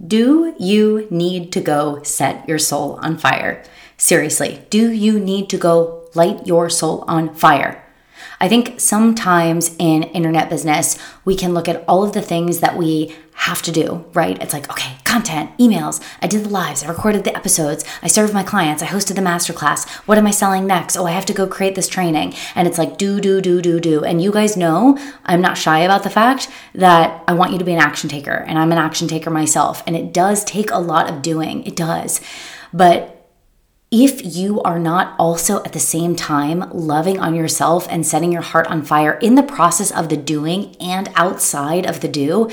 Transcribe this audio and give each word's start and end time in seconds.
Do 0.00 0.54
you 0.58 1.06
need 1.10 1.52
to 1.52 1.60
go 1.60 2.02
set 2.02 2.48
your 2.48 2.58
soul 2.58 2.98
on 3.02 3.18
fire? 3.18 3.62
Seriously, 3.98 4.64
do 4.70 4.90
you 4.90 5.20
need 5.20 5.50
to 5.50 5.58
go 5.58 6.08
light 6.14 6.46
your 6.46 6.70
soul 6.70 7.04
on 7.06 7.34
fire? 7.34 7.84
I 8.40 8.48
think 8.48 8.80
sometimes 8.80 9.74
in 9.78 10.02
internet 10.04 10.48
business, 10.48 10.98
we 11.24 11.36
can 11.36 11.54
look 11.54 11.68
at 11.68 11.84
all 11.86 12.02
of 12.02 12.12
the 12.12 12.22
things 12.22 12.60
that 12.60 12.76
we 12.76 13.14
have 13.40 13.62
to 13.62 13.72
do, 13.72 14.04
right? 14.12 14.40
It's 14.42 14.52
like, 14.52 14.70
okay, 14.70 14.96
content, 15.04 15.50
emails, 15.58 16.02
I 16.20 16.26
did 16.26 16.44
the 16.44 16.50
lives, 16.50 16.82
I 16.82 16.88
recorded 16.88 17.24
the 17.24 17.34
episodes, 17.34 17.84
I 18.02 18.06
served 18.06 18.34
my 18.34 18.42
clients, 18.42 18.82
I 18.82 18.86
hosted 18.86 19.14
the 19.14 19.22
masterclass. 19.22 19.88
What 20.06 20.18
am 20.18 20.26
I 20.26 20.30
selling 20.30 20.66
next? 20.66 20.96
Oh, 20.96 21.06
I 21.06 21.12
have 21.12 21.24
to 21.26 21.32
go 21.32 21.46
create 21.46 21.74
this 21.74 21.88
training. 21.88 22.34
And 22.54 22.68
it's 22.68 22.76
like, 22.76 22.98
do, 22.98 23.18
do, 23.18 23.40
do, 23.40 23.62
do, 23.62 23.80
do. 23.80 24.04
And 24.04 24.22
you 24.22 24.30
guys 24.30 24.58
know 24.58 24.98
I'm 25.24 25.40
not 25.40 25.56
shy 25.56 25.80
about 25.80 26.02
the 26.02 26.10
fact 26.10 26.50
that 26.74 27.24
I 27.26 27.32
want 27.32 27.52
you 27.52 27.58
to 27.58 27.64
be 27.64 27.72
an 27.72 27.80
action 27.80 28.10
taker, 28.10 28.44
and 28.46 28.58
I'm 28.58 28.72
an 28.72 28.78
action 28.78 29.08
taker 29.08 29.30
myself. 29.30 29.82
And 29.86 29.96
it 29.96 30.12
does 30.12 30.44
take 30.44 30.70
a 30.70 30.78
lot 30.78 31.08
of 31.08 31.22
doing, 31.22 31.64
it 31.64 31.76
does. 31.76 32.20
But 32.74 33.19
if 33.90 34.36
you 34.36 34.62
are 34.62 34.78
not 34.78 35.16
also 35.18 35.62
at 35.64 35.72
the 35.72 35.80
same 35.80 36.14
time 36.14 36.70
loving 36.70 37.18
on 37.18 37.34
yourself 37.34 37.88
and 37.90 38.06
setting 38.06 38.30
your 38.30 38.42
heart 38.42 38.68
on 38.68 38.84
fire 38.84 39.14
in 39.14 39.34
the 39.34 39.42
process 39.42 39.90
of 39.90 40.08
the 40.08 40.16
doing 40.16 40.76
and 40.76 41.08
outside 41.16 41.84
of 41.84 42.00
the 42.00 42.08
do, 42.08 42.48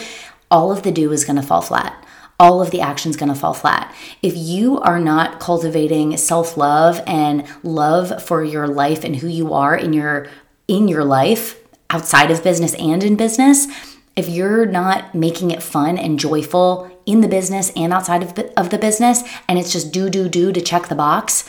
all 0.49 0.71
of 0.71 0.81
the 0.81 0.91
do 0.91 1.11
is 1.11 1.25
going 1.25 1.35
to 1.35 1.43
fall 1.43 1.61
flat. 1.61 2.03
All 2.39 2.61
of 2.61 2.71
the 2.71 2.81
action 2.81 3.11
is 3.11 3.17
going 3.17 3.31
to 3.31 3.39
fall 3.39 3.53
flat. 3.53 3.93
If 4.21 4.35
you 4.35 4.79
are 4.79 4.99
not 4.99 5.39
cultivating 5.39 6.17
self-love 6.17 7.01
and 7.05 7.45
love 7.63 8.23
for 8.23 8.43
your 8.43 8.67
life 8.67 9.03
and 9.03 9.15
who 9.15 9.27
you 9.27 9.53
are 9.53 9.75
in 9.75 9.93
your 9.93 10.27
in 10.67 10.87
your 10.87 11.03
life 11.03 11.59
outside 11.89 12.29
of 12.29 12.43
business 12.43 12.73
and 12.75 13.03
in 13.03 13.15
business, 13.15 13.67
if 14.17 14.27
you're 14.27 14.65
not 14.65 15.15
making 15.15 15.51
it 15.51 15.63
fun 15.63 15.97
and 15.97 16.19
joyful 16.19 16.91
in 17.05 17.21
the 17.21 17.27
business 17.27 17.71
and 17.75 17.93
outside 17.93 18.23
of 18.23 18.35
the, 18.35 18.59
of 18.59 18.71
the 18.71 18.77
business, 18.77 19.23
and 19.47 19.57
it's 19.57 19.71
just 19.71 19.93
do, 19.93 20.09
do, 20.09 20.27
do 20.27 20.51
to 20.51 20.59
check 20.59 20.87
the 20.87 20.95
box, 20.95 21.47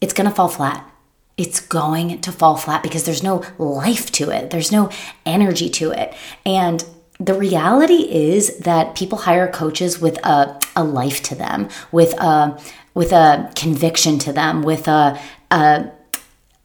it's 0.00 0.14
gonna 0.14 0.30
fall 0.30 0.48
flat. 0.48 0.90
It's 1.36 1.58
going 1.58 2.20
to 2.20 2.30
fall 2.30 2.56
flat 2.56 2.84
because 2.84 3.04
there's 3.04 3.24
no 3.24 3.42
life 3.58 4.12
to 4.12 4.30
it, 4.30 4.50
there's 4.50 4.70
no 4.70 4.88
energy 5.26 5.68
to 5.70 5.90
it. 5.90 6.14
And 6.46 6.84
the 7.18 7.34
reality 7.34 8.08
is 8.08 8.58
that 8.58 8.94
people 8.94 9.18
hire 9.18 9.50
coaches 9.50 10.00
with 10.00 10.16
a, 10.24 10.60
a 10.76 10.84
life 10.84 11.22
to 11.24 11.34
them, 11.34 11.68
with 11.90 12.12
a 12.14 12.60
with 12.94 13.12
a 13.12 13.50
conviction 13.56 14.20
to 14.20 14.32
them, 14.32 14.62
with 14.62 14.86
a, 14.86 15.20
a 15.50 15.90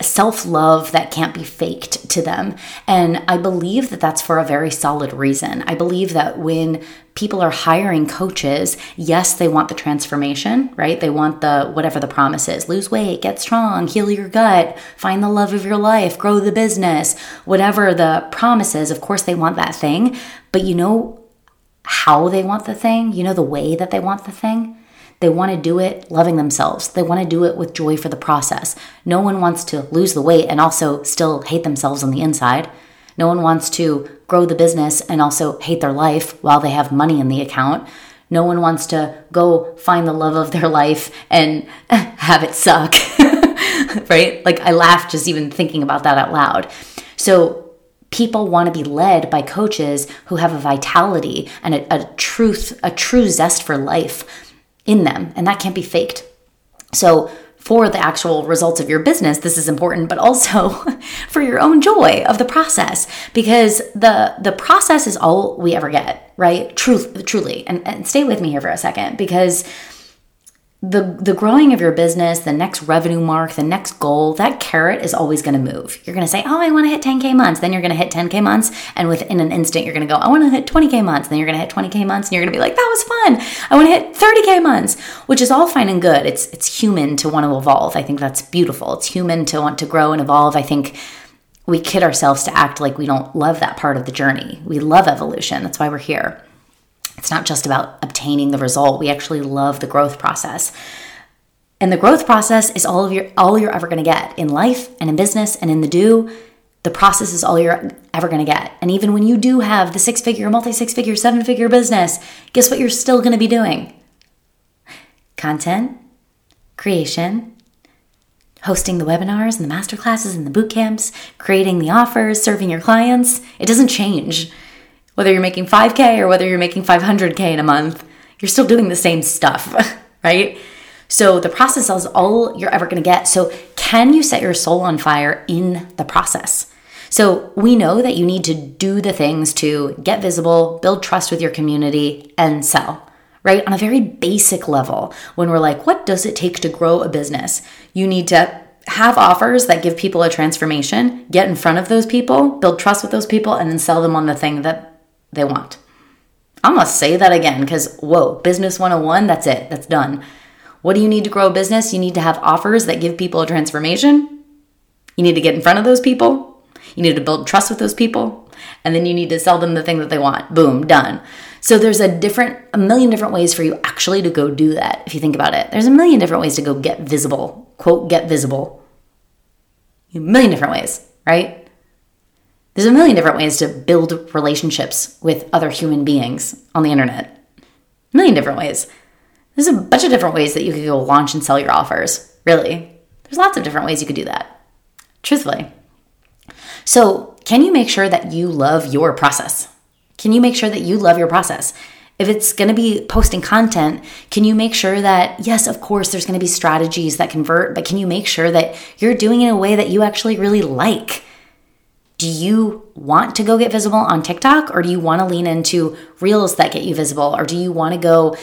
self 0.01 0.45
love 0.45 0.91
that 0.93 1.11
can't 1.11 1.33
be 1.33 1.43
faked 1.43 2.09
to 2.09 2.21
them. 2.21 2.55
And 2.87 3.23
I 3.27 3.37
believe 3.37 3.89
that 3.89 3.99
that's 3.99 4.21
for 4.21 4.39
a 4.39 4.45
very 4.45 4.71
solid 4.71 5.11
reason. 5.11 5.63
I 5.63 5.75
believe 5.75 6.13
that 6.13 6.39
when 6.39 6.81
people 7.15 7.41
are 7.41 7.49
hiring 7.49 8.07
coaches, 8.07 8.77
yes, 8.95 9.33
they 9.33 9.47
want 9.47 9.67
the 9.67 9.75
transformation, 9.75 10.73
right? 10.77 11.01
They 11.01 11.09
want 11.09 11.41
the 11.41 11.69
whatever 11.73 11.99
the 11.99 12.07
promise 12.07 12.47
is 12.47 12.69
lose 12.69 12.89
weight, 12.89 13.21
get 13.21 13.39
strong, 13.39 13.87
heal 13.87 14.09
your 14.09 14.29
gut, 14.29 14.77
find 14.95 15.21
the 15.21 15.29
love 15.29 15.53
of 15.53 15.65
your 15.65 15.77
life, 15.77 16.17
grow 16.17 16.39
the 16.39 16.51
business, 16.51 17.19
whatever 17.43 17.93
the 17.93 18.25
promise 18.31 18.75
is. 18.75 18.91
Of 18.91 19.01
course, 19.01 19.23
they 19.23 19.35
want 19.35 19.57
that 19.57 19.75
thing. 19.75 20.17
But 20.53 20.63
you 20.63 20.75
know 20.75 21.25
how 21.83 22.29
they 22.29 22.43
want 22.43 22.65
the 22.65 22.75
thing? 22.75 23.11
You 23.11 23.23
know 23.23 23.33
the 23.33 23.41
way 23.41 23.75
that 23.75 23.91
they 23.91 23.99
want 23.99 24.23
the 24.23 24.31
thing? 24.31 24.78
They 25.19 25.29
want 25.29 25.51
to 25.51 25.57
do 25.57 25.79
it 25.79 26.09
loving 26.09 26.37
themselves. 26.37 26.87
They 26.87 27.03
want 27.03 27.21
to 27.21 27.27
do 27.27 27.43
it 27.43 27.57
with 27.57 27.73
joy 27.73 27.97
for 27.97 28.07
the 28.07 28.15
process. 28.15 28.75
No 29.03 29.19
one 29.19 29.41
wants 29.41 29.63
to 29.65 29.81
lose 29.91 30.13
the 30.13 30.21
weight 30.21 30.47
and 30.47 30.61
also 30.61 31.03
still 31.03 31.41
hate 31.41 31.63
themselves 31.63 32.03
on 32.03 32.11
the 32.11 32.21
inside. 32.21 32.69
No 33.17 33.27
one 33.27 33.41
wants 33.41 33.69
to 33.71 34.09
grow 34.27 34.45
the 34.45 34.55
business 34.55 35.01
and 35.01 35.21
also 35.21 35.59
hate 35.59 35.81
their 35.81 35.91
life 35.91 36.41
while 36.41 36.61
they 36.61 36.69
have 36.69 36.93
money 36.93 37.19
in 37.19 37.27
the 37.27 37.41
account. 37.41 37.87
No 38.29 38.43
one 38.43 38.61
wants 38.61 38.85
to 38.87 39.23
go 39.31 39.75
find 39.75 40.07
the 40.07 40.13
love 40.13 40.35
of 40.35 40.51
their 40.51 40.69
life 40.69 41.13
and 41.29 41.67
have 41.89 42.43
it 42.43 42.53
suck. 42.53 42.93
right? 44.09 44.45
Like 44.45 44.61
I 44.61 44.71
laugh 44.71 45.11
just 45.11 45.27
even 45.27 45.51
thinking 45.51 45.83
about 45.83 46.03
that 46.03 46.17
out 46.17 46.31
loud. 46.31 46.71
So 47.17 47.71
people 48.09 48.47
want 48.47 48.73
to 48.73 48.83
be 48.83 48.89
led 48.89 49.29
by 49.29 49.41
coaches 49.41 50.09
who 50.27 50.37
have 50.37 50.53
a 50.53 50.59
vitality 50.59 51.49
and 51.61 51.75
a, 51.75 51.93
a 51.93 52.05
truth, 52.15 52.79
a 52.83 52.91
true 52.91 53.27
zest 53.27 53.63
for 53.63 53.77
life 53.77 54.48
in 54.89 55.03
them, 55.03 55.31
and 55.35 55.45
that 55.45 55.59
can't 55.59 55.75
be 55.75 55.83
faked. 55.83 56.25
So, 56.91 57.29
for 57.57 57.89
the 57.89 57.99
actual 57.99 58.47
results 58.47 58.79
of 58.79 58.89
your 58.89 58.99
business, 58.99 59.37
this 59.39 59.57
is 59.57 59.69
important, 59.69 60.09
but 60.09 60.17
also 60.17 60.69
for 61.29 61.41
your 61.41 61.59
own 61.59 61.81
joy 61.81 62.23
of 62.25 62.39
the 62.39 62.45
process, 62.45 63.07
because 63.33 63.79
the 63.93 64.33
the 64.41 64.51
process 64.51 65.05
is 65.05 65.15
all 65.15 65.55
we 65.57 65.75
ever 65.75 65.89
get, 65.89 66.33
right? 66.37 66.75
Truth, 66.75 67.25
truly, 67.25 67.67
and, 67.67 67.87
and 67.87 68.07
stay 68.07 68.23
with 68.23 68.41
me 68.41 68.49
here 68.49 68.61
for 68.61 68.69
a 68.69 68.77
second, 68.77 69.17
because 69.17 69.63
the 70.81 71.17
the 71.19 71.33
growing 71.33 71.73
of 71.73 71.81
your 71.81 71.91
business, 71.91 72.39
the 72.39 72.53
next 72.53 72.83
revenue 72.83 73.19
mark, 73.19 73.51
the 73.51 73.63
next 73.63 73.99
goal, 73.99 74.33
that 74.35 74.61
carrot 74.61 75.03
is 75.03 75.13
always 75.13 75.41
going 75.41 75.53
to 75.53 75.73
move. 75.73 75.99
You're 76.05 76.13
going 76.13 76.25
to 76.25 76.31
say, 76.31 76.41
"Oh, 76.45 76.61
I 76.61 76.71
want 76.71 76.85
to 76.85 76.89
hit 76.89 77.01
10k 77.01 77.35
months." 77.35 77.59
Then 77.59 77.73
you're 77.73 77.81
going 77.81 77.91
to 77.91 77.97
hit 77.97 78.11
10k 78.11 78.41
months, 78.41 78.71
and 78.95 79.09
within 79.09 79.41
an 79.41 79.51
instant 79.51 79.83
you're 79.83 79.93
going 79.93 80.07
to 80.07 80.13
go, 80.13 80.17
"I 80.17 80.29
want 80.29 80.43
to 80.43 80.49
hit 80.49 80.67
20k 80.67 81.03
months." 81.03 81.27
Then 81.27 81.37
you're 81.37 81.47
going 81.47 81.57
to 81.57 81.65
hit 81.65 81.69
20k 81.69 82.07
months, 82.07 82.29
and 82.29 82.35
you're 82.35 82.43
going 82.43 82.53
to 82.53 82.57
be 82.57 82.61
like, 82.61 82.77
"That 82.77 82.95
was 82.95 83.03
fun. 83.03 83.47
I 83.69 83.75
want 83.75 83.89
to 83.89 83.93
hit 83.93 84.15
30k 84.15 84.63
months," 84.63 84.99
which 85.27 85.41
is 85.41 85.51
all 85.51 85.67
fine 85.67 85.89
and 85.89 86.01
good. 86.01 86.25
It's 86.25 86.47
it's 86.47 86.79
human 86.79 87.17
to 87.17 87.27
want 87.27 87.43
to 87.43 87.57
evolve. 87.57 87.97
I 87.97 88.01
think 88.01 88.21
that's 88.21 88.41
beautiful. 88.41 88.93
It's 88.93 89.07
human 89.07 89.43
to 89.47 89.59
want 89.59 89.79
to 89.79 89.85
grow 89.85 90.13
and 90.13 90.21
evolve. 90.21 90.55
I 90.55 90.61
think 90.61 90.97
we 91.65 91.81
kid 91.81 92.03
ourselves 92.03 92.45
to 92.45 92.57
act 92.57 92.79
like 92.79 92.97
we 92.97 93.05
don't 93.05 93.35
love 93.35 93.59
that 93.59 93.75
part 93.75 93.97
of 93.97 94.05
the 94.05 94.13
journey. 94.13 94.61
We 94.65 94.79
love 94.79 95.09
evolution. 95.09 95.61
That's 95.63 95.77
why 95.77 95.89
we're 95.89 95.97
here. 95.97 96.41
It's 97.19 97.29
not 97.29 97.45
just 97.45 97.65
about 97.65 97.99
obtaining 98.01 98.51
the 98.51 98.57
result. 98.57 99.01
We 99.01 99.09
actually 99.09 99.41
love 99.41 99.81
the 99.81 99.87
growth 99.87 100.17
process. 100.17 100.71
And 101.81 101.91
the 101.91 101.97
growth 101.97 102.25
process 102.25 102.69
is 102.71 102.85
all 102.85 103.05
of 103.05 103.11
your 103.11 103.29
all 103.37 103.59
you're 103.59 103.75
ever 103.75 103.87
going 103.87 104.03
to 104.03 104.09
get 104.09 104.39
in 104.39 104.47
life 104.47 104.89
and 105.01 105.09
in 105.09 105.17
business 105.17 105.57
and 105.57 105.69
in 105.69 105.81
the 105.81 105.87
do. 105.87 106.29
The 106.83 106.91
process 106.91 107.33
is 107.33 107.43
all 107.43 107.59
you're 107.59 107.91
ever 108.13 108.29
going 108.29 108.45
to 108.45 108.49
get. 108.49 108.71
And 108.81 108.89
even 108.89 109.11
when 109.11 109.27
you 109.27 109.35
do 109.35 109.59
have 109.59 109.91
the 109.91 109.99
six 109.99 110.21
figure, 110.21 110.49
multi 110.49 110.71
six 110.71 110.93
figure, 110.93 111.17
seven 111.17 111.43
figure 111.43 111.67
business, 111.67 112.19
guess 112.53 112.71
what 112.71 112.79
you're 112.79 112.89
still 112.89 113.19
going 113.19 113.33
to 113.33 113.37
be 113.37 113.47
doing? 113.47 113.93
Content, 115.35 115.97
creation, 116.77 117.53
hosting 118.63 118.97
the 118.97 119.05
webinars 119.05 119.59
and 119.59 119.69
the 119.69 119.75
masterclasses 119.75 120.37
and 120.37 120.45
the 120.45 120.51
boot 120.51 120.69
camps, 120.69 121.11
creating 121.37 121.79
the 121.79 121.89
offers, 121.89 122.41
serving 122.41 122.69
your 122.69 122.79
clients. 122.79 123.41
It 123.59 123.65
doesn't 123.65 123.89
change. 123.89 124.53
Whether 125.19 125.33
you're 125.33 125.41
making 125.41 125.65
5K 125.65 126.19
or 126.19 126.29
whether 126.29 126.47
you're 126.47 126.57
making 126.57 126.83
500K 126.83 127.41
in 127.41 127.59
a 127.59 127.63
month, 127.63 128.05
you're 128.39 128.47
still 128.47 128.65
doing 128.65 128.87
the 128.87 128.95
same 128.95 129.21
stuff, 129.21 129.75
right? 130.23 130.57
So 131.09 131.41
the 131.41 131.49
process 131.49 131.89
is 131.89 132.05
all 132.05 132.57
you're 132.57 132.69
ever 132.69 132.85
going 132.85 133.03
to 133.03 133.09
get. 133.09 133.27
So, 133.27 133.51
can 133.75 134.13
you 134.13 134.23
set 134.23 134.41
your 134.41 134.53
soul 134.53 134.79
on 134.79 134.97
fire 134.97 135.43
in 135.49 135.89
the 135.97 136.05
process? 136.05 136.71
So, 137.09 137.51
we 137.57 137.75
know 137.75 138.01
that 138.01 138.15
you 138.15 138.25
need 138.25 138.45
to 138.45 138.53
do 138.53 139.01
the 139.01 139.11
things 139.11 139.53
to 139.55 139.99
get 140.01 140.21
visible, 140.21 140.79
build 140.81 141.03
trust 141.03 141.31
with 141.31 141.41
your 141.41 141.51
community, 141.51 142.33
and 142.37 142.65
sell, 142.65 143.05
right? 143.43 143.67
On 143.67 143.73
a 143.73 143.77
very 143.77 143.99
basic 143.99 144.69
level, 144.69 145.13
when 145.35 145.49
we're 145.49 145.59
like, 145.59 145.85
what 145.85 146.05
does 146.05 146.25
it 146.25 146.37
take 146.37 146.61
to 146.61 146.69
grow 146.69 147.01
a 147.01 147.09
business? 147.09 147.61
You 147.91 148.07
need 148.07 148.29
to 148.29 148.61
have 148.87 149.17
offers 149.17 149.65
that 149.65 149.83
give 149.83 149.97
people 149.97 150.23
a 150.23 150.29
transformation, 150.29 151.25
get 151.29 151.49
in 151.49 151.57
front 151.57 151.77
of 151.77 151.89
those 151.89 152.05
people, 152.05 152.51
build 152.51 152.79
trust 152.79 153.03
with 153.03 153.11
those 153.11 153.25
people, 153.25 153.55
and 153.55 153.69
then 153.69 153.79
sell 153.79 154.01
them 154.01 154.15
on 154.15 154.25
the 154.25 154.33
thing 154.33 154.61
that 154.61 154.88
they 155.31 155.43
want. 155.43 155.77
I'm 156.63 156.75
gonna 156.75 156.85
say 156.85 157.15
that 157.15 157.31
again 157.31 157.61
because, 157.61 157.97
whoa, 157.97 158.35
business 158.35 158.79
101, 158.79 159.27
that's 159.27 159.47
it, 159.47 159.69
that's 159.69 159.87
done. 159.87 160.23
What 160.81 160.95
do 160.95 161.01
you 161.01 161.07
need 161.07 161.23
to 161.25 161.29
grow 161.29 161.47
a 161.47 161.53
business? 161.53 161.93
You 161.93 161.99
need 161.99 162.15
to 162.15 162.21
have 162.21 162.37
offers 162.39 162.85
that 162.85 163.01
give 163.01 163.17
people 163.17 163.41
a 163.41 163.47
transformation. 163.47 164.43
You 165.17 165.23
need 165.23 165.35
to 165.35 165.41
get 165.41 165.55
in 165.55 165.61
front 165.61 165.79
of 165.79 165.85
those 165.85 165.99
people. 165.99 166.63
You 166.95 167.03
need 167.03 167.15
to 167.15 167.21
build 167.21 167.47
trust 167.47 167.69
with 167.69 167.79
those 167.79 167.93
people. 167.93 168.49
And 168.83 168.95
then 168.95 169.05
you 169.05 169.13
need 169.13 169.29
to 169.29 169.39
sell 169.39 169.57
them 169.57 169.73
the 169.73 169.83
thing 169.83 169.99
that 169.99 170.09
they 170.09 170.17
want. 170.17 170.53
Boom, 170.53 170.87
done. 170.87 171.21
So 171.61 171.77
there's 171.77 171.99
a 171.99 172.19
different, 172.19 172.57
a 172.73 172.77
million 172.77 173.09
different 173.09 173.33
ways 173.33 173.53
for 173.53 173.63
you 173.63 173.79
actually 173.83 174.21
to 174.21 174.29
go 174.29 174.49
do 174.49 174.73
that 174.75 175.03
if 175.05 175.13
you 175.13 175.19
think 175.19 175.35
about 175.35 175.53
it. 175.53 175.71
There's 175.71 175.87
a 175.87 175.91
million 175.91 176.19
different 176.19 176.41
ways 176.41 176.55
to 176.55 176.61
go 176.61 176.73
get 176.73 177.01
visible, 177.01 177.73
quote, 177.77 178.09
get 178.09 178.29
visible. 178.29 178.83
A 180.13 180.19
million 180.19 180.51
different 180.51 180.73
ways, 180.73 181.05
right? 181.27 181.58
There's 182.79 182.87
a 182.87 182.93
million 182.93 183.13
different 183.13 183.35
ways 183.35 183.57
to 183.57 183.67
build 183.67 184.33
relationships 184.33 185.17
with 185.21 185.49
other 185.51 185.69
human 185.69 186.05
beings 186.05 186.63
on 186.73 186.81
the 186.81 186.93
internet. 186.93 187.45
A 188.13 188.15
million 188.15 188.33
different 188.33 188.57
ways. 188.57 188.87
There's 189.53 189.67
a 189.67 189.73
bunch 189.73 190.05
of 190.05 190.11
different 190.11 190.33
ways 190.33 190.53
that 190.53 190.63
you 190.63 190.71
could 190.71 190.85
go 190.85 190.97
launch 190.97 191.33
and 191.33 191.43
sell 191.43 191.59
your 191.59 191.73
offers. 191.73 192.33
Really. 192.45 192.89
There's 193.23 193.37
lots 193.37 193.57
of 193.57 193.65
different 193.65 193.85
ways 193.85 193.99
you 193.99 194.07
could 194.07 194.15
do 194.15 194.23
that. 194.23 194.61
Truthfully. 195.23 195.69
So, 196.85 197.35
can 197.43 197.63
you 197.63 197.73
make 197.73 197.89
sure 197.89 198.07
that 198.07 198.31
you 198.31 198.47
love 198.47 198.93
your 198.93 199.11
process? 199.11 199.67
Can 200.17 200.31
you 200.31 200.39
make 200.39 200.55
sure 200.55 200.69
that 200.69 200.79
you 200.79 200.97
love 200.97 201.17
your 201.17 201.27
process? 201.27 201.73
If 202.17 202.29
it's 202.29 202.53
going 202.53 202.69
to 202.69 202.73
be 202.73 203.05
posting 203.09 203.41
content, 203.41 204.05
can 204.29 204.45
you 204.45 204.55
make 204.55 204.73
sure 204.73 205.01
that, 205.01 205.45
yes, 205.45 205.67
of 205.67 205.81
course, 205.81 206.13
there's 206.13 206.25
going 206.25 206.39
to 206.39 206.41
be 206.41 206.47
strategies 206.47 207.17
that 207.17 207.29
convert, 207.29 207.75
but 207.75 207.83
can 207.83 207.97
you 207.97 208.07
make 208.07 208.25
sure 208.25 208.49
that 208.49 208.77
you're 208.99 209.15
doing 209.15 209.41
it 209.41 209.49
in 209.49 209.55
a 209.55 209.57
way 209.57 209.75
that 209.75 209.89
you 209.89 210.01
actually 210.01 210.37
really 210.37 210.61
like? 210.61 211.25
Do 212.19 212.27
you 212.27 212.85
want 212.95 213.33
to 213.37 213.43
go 213.43 213.57
get 213.57 213.71
visible 213.71 213.97
on 213.97 214.21
TikTok 214.21 214.75
or 214.75 214.81
do 214.81 214.89
you 214.89 214.99
want 214.99 215.21
to 215.21 215.25
lean 215.25 215.47
into 215.47 215.97
reels 216.19 216.57
that 216.57 216.73
get 216.73 216.83
you 216.83 216.93
visible 216.93 217.33
or 217.35 217.45
do 217.45 217.57
you 217.57 217.71
want 217.71 217.93
to 217.93 217.99
go 217.99 218.35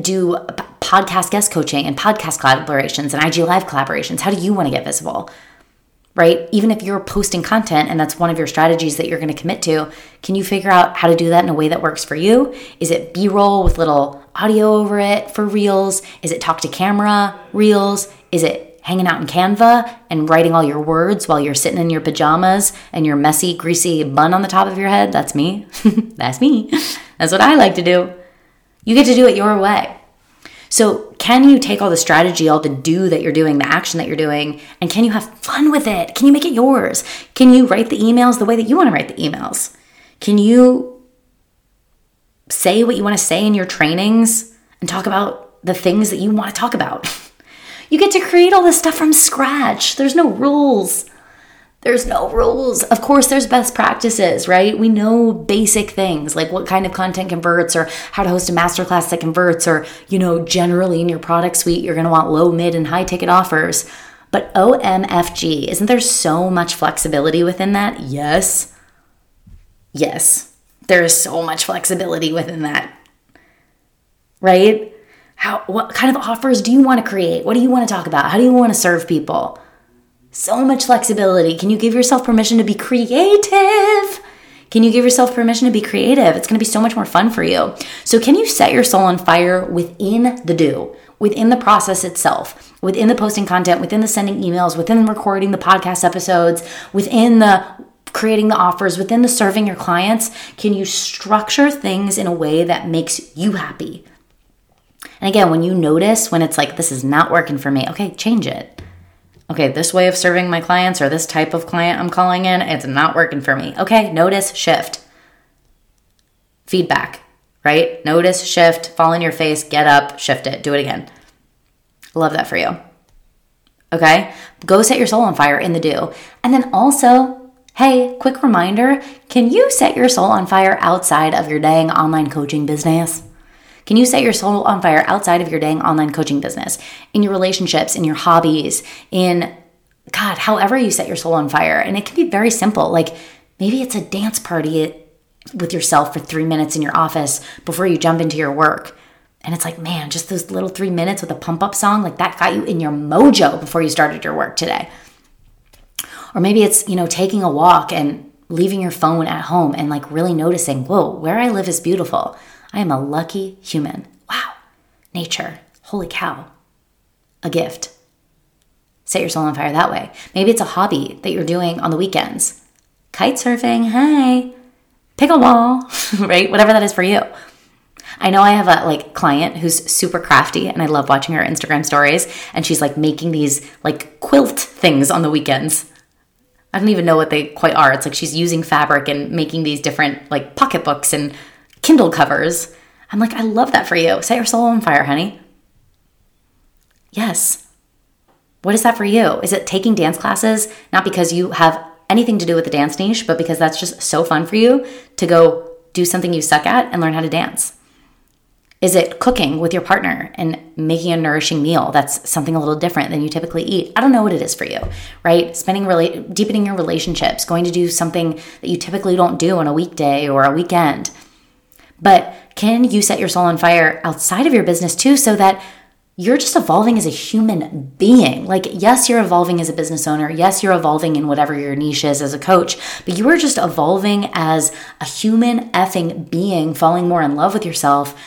do 0.00 0.36
podcast 0.80 1.30
guest 1.30 1.52
coaching 1.52 1.86
and 1.86 1.96
podcast 1.96 2.40
collaborations 2.40 3.14
and 3.14 3.24
IG 3.24 3.38
live 3.46 3.64
collaborations? 3.64 4.20
How 4.20 4.32
do 4.32 4.40
you 4.40 4.52
want 4.52 4.66
to 4.66 4.70
get 4.72 4.84
visible? 4.84 5.30
Right? 6.16 6.48
Even 6.50 6.72
if 6.72 6.82
you're 6.82 6.98
posting 6.98 7.40
content 7.40 7.88
and 7.88 8.00
that's 8.00 8.18
one 8.18 8.30
of 8.30 8.36
your 8.36 8.48
strategies 8.48 8.96
that 8.96 9.06
you're 9.06 9.20
going 9.20 9.32
to 9.32 9.40
commit 9.40 9.62
to, 9.62 9.92
can 10.24 10.34
you 10.34 10.42
figure 10.42 10.70
out 10.70 10.96
how 10.96 11.06
to 11.06 11.14
do 11.14 11.28
that 11.28 11.44
in 11.44 11.50
a 11.50 11.54
way 11.54 11.68
that 11.68 11.82
works 11.82 12.04
for 12.04 12.16
you? 12.16 12.52
Is 12.80 12.90
it 12.90 13.14
B 13.14 13.28
roll 13.28 13.62
with 13.62 13.78
little 13.78 14.24
audio 14.34 14.74
over 14.74 14.98
it 14.98 15.30
for 15.30 15.46
reels? 15.46 16.02
Is 16.22 16.32
it 16.32 16.40
talk 16.40 16.62
to 16.62 16.68
camera 16.68 17.38
reels? 17.52 18.12
Is 18.32 18.42
it 18.42 18.69
hanging 18.82 19.06
out 19.06 19.20
in 19.20 19.26
Canva 19.26 19.98
and 20.08 20.28
writing 20.28 20.54
all 20.54 20.64
your 20.64 20.80
words 20.80 21.28
while 21.28 21.40
you're 21.40 21.54
sitting 21.54 21.78
in 21.78 21.90
your 21.90 22.00
pajamas 22.00 22.72
and 22.92 23.06
your 23.06 23.16
messy, 23.16 23.56
greasy 23.56 24.04
bun 24.04 24.34
on 24.34 24.42
the 24.42 24.48
top 24.48 24.66
of 24.66 24.78
your 24.78 24.88
head? 24.88 25.12
That's 25.12 25.34
me. 25.34 25.66
That's 25.84 26.40
me. 26.40 26.70
That's 27.18 27.32
what 27.32 27.40
I 27.40 27.54
like 27.54 27.74
to 27.76 27.82
do. 27.82 28.12
You 28.84 28.94
get 28.94 29.06
to 29.06 29.14
do 29.14 29.26
it 29.26 29.36
your 29.36 29.58
way. 29.58 29.96
So, 30.70 31.10
can 31.18 31.48
you 31.48 31.58
take 31.58 31.82
all 31.82 31.90
the 31.90 31.96
strategy, 31.96 32.48
all 32.48 32.60
the 32.60 32.68
do 32.68 33.08
that 33.08 33.22
you're 33.22 33.32
doing, 33.32 33.58
the 33.58 33.66
action 33.66 33.98
that 33.98 34.06
you're 34.06 34.16
doing, 34.16 34.60
and 34.80 34.88
can 34.88 35.04
you 35.04 35.10
have 35.10 35.28
fun 35.40 35.72
with 35.72 35.86
it? 35.88 36.14
Can 36.14 36.26
you 36.26 36.32
make 36.32 36.44
it 36.44 36.52
yours? 36.52 37.02
Can 37.34 37.52
you 37.52 37.66
write 37.66 37.90
the 37.90 37.98
emails 37.98 38.38
the 38.38 38.44
way 38.44 38.54
that 38.54 38.68
you 38.68 38.76
want 38.76 38.86
to 38.86 38.92
write 38.92 39.08
the 39.08 39.22
emails? 39.22 39.74
Can 40.20 40.38
you 40.38 41.04
say 42.48 42.84
what 42.84 42.96
you 42.96 43.02
want 43.02 43.18
to 43.18 43.22
say 43.22 43.44
in 43.44 43.54
your 43.54 43.66
trainings 43.66 44.56
and 44.80 44.88
talk 44.88 45.06
about 45.06 45.62
the 45.64 45.74
things 45.74 46.10
that 46.10 46.18
you 46.18 46.30
want 46.30 46.54
to 46.54 46.58
talk 46.58 46.72
about? 46.72 47.06
You 47.90 47.98
get 47.98 48.12
to 48.12 48.20
create 48.20 48.52
all 48.52 48.62
this 48.62 48.78
stuff 48.78 48.94
from 48.94 49.12
scratch. 49.12 49.96
There's 49.96 50.14
no 50.14 50.30
rules. 50.30 51.06
There's 51.82 52.06
no 52.06 52.30
rules. 52.30 52.82
Of 52.84 53.00
course, 53.00 53.26
there's 53.28 53.46
best 53.46 53.74
practices, 53.74 54.46
right? 54.46 54.78
We 54.78 54.88
know 54.88 55.32
basic 55.32 55.90
things 55.90 56.36
like 56.36 56.52
what 56.52 56.66
kind 56.66 56.84
of 56.84 56.92
content 56.92 57.30
converts 57.30 57.74
or 57.74 57.88
how 58.12 58.22
to 58.22 58.28
host 58.28 58.50
a 58.50 58.52
masterclass 58.52 59.08
that 59.10 59.20
converts, 59.20 59.66
or, 59.66 59.86
you 60.08 60.18
know, 60.18 60.44
generally 60.44 61.00
in 61.00 61.08
your 61.08 61.18
product 61.18 61.56
suite, 61.56 61.82
you're 61.82 61.94
going 61.94 62.04
to 62.04 62.10
want 62.10 62.30
low, 62.30 62.52
mid, 62.52 62.74
and 62.74 62.88
high 62.88 63.04
ticket 63.04 63.30
offers. 63.30 63.90
But 64.30 64.54
OMFG, 64.54 65.68
isn't 65.68 65.86
there 65.86 66.00
so 66.00 66.50
much 66.50 66.74
flexibility 66.74 67.42
within 67.42 67.72
that? 67.72 67.98
Yes. 68.00 68.74
Yes. 69.92 70.54
There 70.86 71.02
is 71.02 71.18
so 71.18 71.42
much 71.42 71.64
flexibility 71.64 72.32
within 72.32 72.62
that. 72.62 72.94
Right? 74.42 74.94
How 75.40 75.64
what 75.68 75.94
kind 75.94 76.14
of 76.14 76.22
offers 76.22 76.60
do 76.60 76.70
you 76.70 76.82
want 76.82 77.02
to 77.02 77.10
create? 77.10 77.46
What 77.46 77.54
do 77.54 77.60
you 77.60 77.70
want 77.70 77.88
to 77.88 77.94
talk 77.94 78.06
about? 78.06 78.30
How 78.30 78.36
do 78.36 78.44
you 78.44 78.52
want 78.52 78.74
to 78.74 78.78
serve 78.78 79.08
people? 79.08 79.58
So 80.32 80.62
much 80.66 80.84
flexibility. 80.84 81.56
Can 81.56 81.70
you 81.70 81.78
give 81.78 81.94
yourself 81.94 82.24
permission 82.24 82.58
to 82.58 82.64
be 82.64 82.74
creative? 82.74 84.20
Can 84.70 84.82
you 84.82 84.92
give 84.92 85.02
yourself 85.02 85.34
permission 85.34 85.64
to 85.64 85.72
be 85.72 85.80
creative? 85.80 86.36
It's 86.36 86.46
going 86.46 86.58
to 86.58 86.64
be 86.64 86.70
so 86.70 86.78
much 86.78 86.94
more 86.94 87.06
fun 87.06 87.30
for 87.30 87.42
you. 87.42 87.74
So, 88.04 88.20
can 88.20 88.34
you 88.34 88.44
set 88.44 88.74
your 88.74 88.84
soul 88.84 89.04
on 89.04 89.16
fire 89.16 89.64
within 89.64 90.42
the 90.44 90.52
do, 90.52 90.94
within 91.18 91.48
the 91.48 91.56
process 91.56 92.04
itself, 92.04 92.78
within 92.82 93.08
the 93.08 93.14
posting 93.14 93.46
content, 93.46 93.80
within 93.80 94.02
the 94.02 94.08
sending 94.08 94.42
emails, 94.42 94.76
within 94.76 95.06
recording 95.06 95.52
the 95.52 95.58
podcast 95.58 96.04
episodes, 96.04 96.62
within 96.92 97.38
the 97.38 97.64
creating 98.12 98.48
the 98.48 98.56
offers, 98.56 98.98
within 98.98 99.22
the 99.22 99.28
serving 99.28 99.66
your 99.66 99.76
clients? 99.76 100.30
Can 100.58 100.74
you 100.74 100.84
structure 100.84 101.70
things 101.70 102.18
in 102.18 102.26
a 102.26 102.32
way 102.32 102.62
that 102.62 102.88
makes 102.88 103.34
you 103.34 103.52
happy? 103.52 104.04
And 105.20 105.28
again, 105.28 105.50
when 105.50 105.62
you 105.62 105.74
notice 105.74 106.32
when 106.32 106.42
it's 106.42 106.58
like, 106.58 106.76
this 106.76 106.90
is 106.90 107.04
not 107.04 107.30
working 107.30 107.58
for 107.58 107.70
me, 107.70 107.86
okay, 107.88 108.10
change 108.14 108.46
it 108.46 108.80
okay, 109.50 109.68
this 109.68 109.92
way 109.92 110.06
of 110.06 110.16
serving 110.16 110.48
my 110.48 110.60
clients 110.60 111.02
or 111.02 111.08
this 111.08 111.26
type 111.26 111.52
of 111.52 111.66
client 111.66 111.98
I'm 111.98 112.08
calling 112.08 112.44
in, 112.44 112.62
it's 112.62 112.86
not 112.86 113.16
working 113.16 113.40
for 113.40 113.56
me. 113.56 113.74
Okay, 113.76 114.12
notice, 114.12 114.54
shift. 114.54 115.04
Feedback, 116.66 117.20
right? 117.64 118.02
Notice, 118.04 118.46
shift, 118.46 118.90
fall 118.90 119.12
in 119.12 119.20
your 119.20 119.32
face, 119.32 119.64
get 119.64 119.88
up, 119.88 120.18
shift 120.20 120.46
it, 120.46 120.62
do 120.62 120.72
it 120.72 120.80
again. 120.80 121.10
Love 122.14 122.32
that 122.32 122.46
for 122.46 122.56
you. 122.56 122.76
Okay, 123.92 124.32
go 124.64 124.82
set 124.82 124.98
your 124.98 125.08
soul 125.08 125.22
on 125.22 125.34
fire 125.34 125.58
in 125.58 125.72
the 125.72 125.80
do. 125.80 126.12
And 126.44 126.54
then 126.54 126.70
also, 126.72 127.50
hey, 127.74 128.16
quick 128.20 128.42
reminder 128.44 129.02
can 129.28 129.50
you 129.50 129.68
set 129.70 129.96
your 129.96 130.08
soul 130.08 130.26
on 130.26 130.46
fire 130.46 130.78
outside 130.80 131.34
of 131.34 131.50
your 131.50 131.58
dang 131.58 131.90
online 131.90 132.30
coaching 132.30 132.66
business? 132.66 133.24
Can 133.86 133.96
you 133.96 134.06
set 134.06 134.22
your 134.22 134.32
soul 134.32 134.64
on 134.64 134.82
fire 134.82 135.04
outside 135.06 135.40
of 135.40 135.48
your 135.48 135.60
dang 135.60 135.82
online 135.82 136.12
coaching 136.12 136.40
business, 136.40 136.78
in 137.12 137.22
your 137.22 137.32
relationships, 137.32 137.96
in 137.96 138.04
your 138.04 138.14
hobbies, 138.14 138.82
in 139.10 139.56
God, 140.12 140.38
however 140.38 140.76
you 140.76 140.90
set 140.90 141.08
your 141.08 141.16
soul 141.16 141.34
on 141.34 141.48
fire? 141.48 141.80
And 141.80 141.96
it 141.96 142.06
can 142.06 142.16
be 142.16 142.30
very 142.30 142.50
simple. 142.50 142.90
Like 142.90 143.16
maybe 143.58 143.82
it's 143.82 143.94
a 143.94 144.00
dance 144.00 144.38
party 144.38 144.94
with 145.54 145.72
yourself 145.72 146.12
for 146.12 146.20
three 146.20 146.44
minutes 146.44 146.76
in 146.76 146.82
your 146.82 146.96
office 146.96 147.40
before 147.64 147.86
you 147.86 147.96
jump 147.96 148.20
into 148.20 148.36
your 148.36 148.52
work. 148.52 148.96
And 149.42 149.54
it's 149.54 149.64
like, 149.64 149.78
man, 149.78 150.10
just 150.10 150.28
those 150.28 150.50
little 150.50 150.68
three 150.68 150.90
minutes 150.90 151.22
with 151.22 151.30
a 151.30 151.34
pump 151.34 151.62
up 151.62 151.74
song, 151.74 152.02
like 152.02 152.18
that 152.18 152.38
got 152.38 152.54
you 152.54 152.64
in 152.64 152.78
your 152.78 152.92
mojo 152.92 153.58
before 153.58 153.80
you 153.80 153.88
started 153.88 154.22
your 154.22 154.34
work 154.34 154.56
today. 154.56 154.90
Or 156.34 156.40
maybe 156.40 156.62
it's, 156.62 156.88
you 156.88 156.94
know, 156.94 157.06
taking 157.06 157.42
a 157.42 157.50
walk 157.50 157.92
and 157.92 158.30
leaving 158.48 158.82
your 158.82 158.90
phone 158.90 159.26
at 159.26 159.42
home 159.42 159.74
and 159.76 159.88
like 159.88 160.10
really 160.10 160.34
noticing, 160.34 160.84
whoa, 160.84 161.10
where 161.10 161.38
I 161.38 161.48
live 161.48 161.68
is 161.68 161.80
beautiful. 161.80 162.36
I 162.72 162.80
am 162.80 162.90
a 162.90 163.00
lucky 163.00 163.58
human. 163.60 164.06
Wow. 164.28 164.52
Nature. 165.12 165.60
Holy 165.82 166.06
cow. 166.08 166.46
A 167.42 167.50
gift. 167.50 167.90
Set 169.04 169.20
your 169.20 169.28
soul 169.28 169.44
on 169.44 169.54
fire 169.54 169.72
that 169.72 169.90
way. 169.90 170.12
Maybe 170.34 170.50
it's 170.50 170.60
a 170.60 170.64
hobby 170.64 171.18
that 171.22 171.30
you're 171.30 171.44
doing 171.44 171.80
on 171.80 171.90
the 171.90 171.96
weekends. 171.96 172.62
Kite 173.12 173.34
surfing, 173.34 173.90
hey. 173.90 174.54
Pickleball, 175.16 176.18
right? 176.28 176.50
Whatever 176.50 176.72
that 176.72 176.82
is 176.82 176.92
for 176.92 177.02
you. 177.02 177.22
I 178.18 178.30
know 178.30 178.42
I 178.42 178.52
have 178.52 178.68
a 178.68 178.86
like 178.86 179.14
client 179.14 179.56
who's 179.56 179.84
super 179.90 180.20
crafty 180.20 180.68
and 180.68 180.82
I 180.82 180.86
love 180.86 181.08
watching 181.08 181.34
her 181.34 181.42
Instagram 181.42 181.84
stories 181.84 182.26
and 182.54 182.64
she's 182.64 182.80
like 182.80 182.96
making 182.96 183.32
these 183.32 183.68
like 183.82 184.20
quilt 184.20 184.58
things 184.58 185.10
on 185.10 185.22
the 185.22 185.30
weekends. 185.30 185.90
I 186.72 186.78
don't 186.78 186.88
even 186.88 187.04
know 187.04 187.16
what 187.16 187.30
they 187.30 187.46
quite 187.46 187.74
are. 187.74 187.92
It's 187.92 188.06
like 188.06 188.14
she's 188.14 188.34
using 188.34 188.62
fabric 188.62 189.08
and 189.08 189.32
making 189.32 189.64
these 189.64 189.80
different 189.80 190.30
like 190.30 190.54
pocketbooks 190.54 191.12
and 191.12 191.34
Kindle 191.90 192.10
covers. 192.10 192.72
I'm 193.10 193.18
like, 193.18 193.32
I 193.32 193.42
love 193.42 193.72
that 193.72 193.88
for 193.88 193.96
you. 193.96 194.22
Set 194.22 194.36
your 194.36 194.44
soul 194.44 194.66
on 194.66 194.80
fire, 194.80 195.02
honey. 195.02 195.40
Yes. 197.10 197.66
What 198.62 198.76
is 198.76 198.84
that 198.84 198.96
for 198.96 199.04
you? 199.04 199.40
Is 199.40 199.52
it 199.52 199.66
taking 199.66 199.96
dance 199.96 200.16
classes, 200.16 200.68
not 200.92 201.02
because 201.02 201.32
you 201.32 201.50
have 201.50 201.84
anything 202.08 202.38
to 202.38 202.46
do 202.46 202.54
with 202.54 202.64
the 202.64 202.70
dance 202.70 202.96
niche, 203.00 203.26
but 203.26 203.38
because 203.38 203.58
that's 203.58 203.80
just 203.80 204.00
so 204.02 204.22
fun 204.22 204.46
for 204.46 204.54
you 204.54 204.86
to 205.16 205.26
go 205.26 205.68
do 205.92 206.04
something 206.04 206.32
you 206.32 206.40
suck 206.40 206.64
at 206.64 206.86
and 206.92 207.02
learn 207.02 207.12
how 207.12 207.22
to 207.22 207.28
dance? 207.28 207.76
Is 208.80 208.94
it 208.94 209.18
cooking 209.18 209.58
with 209.58 209.72
your 209.72 209.82
partner 209.82 210.30
and 210.36 210.60
making 210.76 211.10
a 211.10 211.16
nourishing 211.16 211.60
meal 211.60 211.90
that's 211.90 212.30
something 212.30 212.54
a 212.54 212.60
little 212.60 212.76
different 212.76 213.10
than 213.10 213.20
you 213.20 213.28
typically 213.28 213.64
eat? 213.64 213.92
I 213.96 214.00
don't 214.00 214.12
know 214.12 214.22
what 214.22 214.32
it 214.32 214.42
is 214.42 214.54
for 214.54 214.64
you, 214.64 214.78
right? 215.24 215.56
Spending 215.56 215.86
really 215.86 216.20
deepening 216.20 216.66
your 216.66 216.76
relationships, 216.76 217.44
going 217.44 217.64
to 217.64 217.72
do 217.72 217.88
something 217.88 218.36
that 218.60 218.68
you 218.68 218.76
typically 218.76 219.16
don't 219.16 219.40
do 219.40 219.58
on 219.58 219.66
a 219.66 219.72
weekday 219.72 220.28
or 220.28 220.44
a 220.44 220.52
weekend. 220.52 221.10
But 222.00 222.34
can 222.54 222.84
you 222.84 223.02
set 223.02 223.18
your 223.18 223.28
soul 223.28 223.44
on 223.44 223.58
fire 223.58 224.00
outside 224.04 224.46
of 224.46 224.54
your 224.54 224.64
business 224.64 224.94
too 224.94 225.16
so 225.16 225.36
that 225.36 225.62
you're 226.20 226.36
just 226.36 226.54
evolving 226.54 226.98
as 226.98 227.06
a 227.06 227.10
human 227.10 227.94
being. 227.96 228.44
Like, 228.44 228.66
yes, 228.70 229.08
you're 229.08 229.22
evolving 229.22 229.58
as 229.58 229.70
a 229.70 229.72
business 229.72 230.06
owner. 230.06 230.28
Yes, 230.28 230.62
you're 230.62 230.74
evolving 230.74 231.16
in 231.16 231.26
whatever 231.26 231.58
your 231.58 231.74
niche 231.74 232.04
is 232.04 232.20
as 232.20 232.34
a 232.34 232.38
coach, 232.38 232.76
but 233.06 233.16
you 233.16 233.26
are 233.30 233.38
just 233.38 233.56
evolving 233.56 234.28
as 234.34 234.70
a 235.00 235.06
human 235.06 235.70
effing 235.70 236.28
being, 236.28 236.74
falling 236.74 237.08
more 237.08 237.22
in 237.22 237.36
love 237.36 237.54
with 237.54 237.64
yourself. 237.64 238.20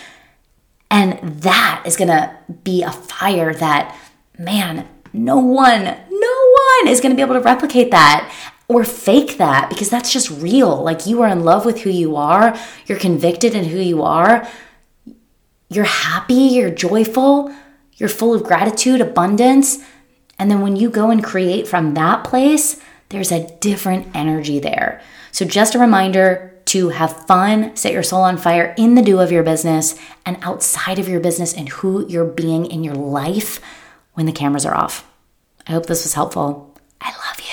And 0.89 1.20
that 1.44 1.84
is 1.86 1.96
gonna 1.96 2.36
be 2.63 2.82
a 2.82 2.92
fire 2.92 3.53
that, 3.53 3.96
man, 4.39 4.88
no 5.13 5.38
one, 5.38 5.84
no 5.84 6.51
one 6.80 6.88
is 6.88 7.00
gonna 7.00 7.13
be 7.13 7.22
able 7.22 7.36
to 7.36 7.42
replicate 7.42 7.92
that 7.92 8.34
or 8.67 8.84
fake 8.84 9.38
that 9.38 9.70
because 9.70 9.89
that's 9.89 10.12
just 10.12 10.29
real. 10.29 10.82
Like 10.82 11.05
you 11.05 11.22
are 11.22 11.27
in 11.27 11.43
love 11.43 11.65
with 11.65 11.82
who 11.82 11.89
you 11.89 12.15
are, 12.15 12.58
you're 12.86 13.00
convicted 13.00 13.55
in 13.55 13.65
who 13.65 13.79
you 13.79 14.03
are, 14.03 14.48
you're 15.70 15.86
happy, 15.86 16.34
you're 16.34 16.70
joyful, 16.70 17.53
you're 17.96 18.10
full 18.10 18.34
of 18.34 18.43
gratitude, 18.43 19.01
abundance. 19.01 19.84
And 20.39 20.50
then 20.50 20.62
when 20.62 20.75
you 20.75 20.89
go 20.89 21.10
and 21.10 21.24
create 21.24 21.67
from 21.67 21.93
that 21.93 22.24
place, 22.24 22.79
there's 23.10 23.32
a 23.32 23.48
different 23.60 24.08
energy 24.15 24.60
there. 24.60 25.01
So, 25.32 25.46
just 25.46 25.75
a 25.75 25.79
reminder 25.79 26.53
to 26.65 26.89
have 26.89 27.25
fun, 27.27 27.75
set 27.75 27.93
your 27.93 28.03
soul 28.03 28.22
on 28.24 28.38
fire 28.38 28.74
in 28.77 28.96
the 28.96 29.01
do 29.01 29.20
of 29.20 29.32
your 29.32 29.43
business 29.43 29.96
and 30.25 30.38
outside 30.41 30.98
of 30.98 31.08
your 31.08 31.20
business 31.20 31.53
and 31.53 31.70
who 31.70 32.08
you're 32.08 32.25
being 32.25 32.65
in 32.65 32.84
your 32.84 32.96
life 32.96 33.60
when 34.13 34.25
the 34.25 34.32
cameras 34.32 34.65
are 34.65 34.75
off. 34.75 35.08
I 35.67 35.72
hope 35.72 35.86
this 35.86 36.03
was 36.03 36.13
helpful. 36.13 36.75
I 37.01 37.10
love 37.10 37.39
you. 37.39 37.53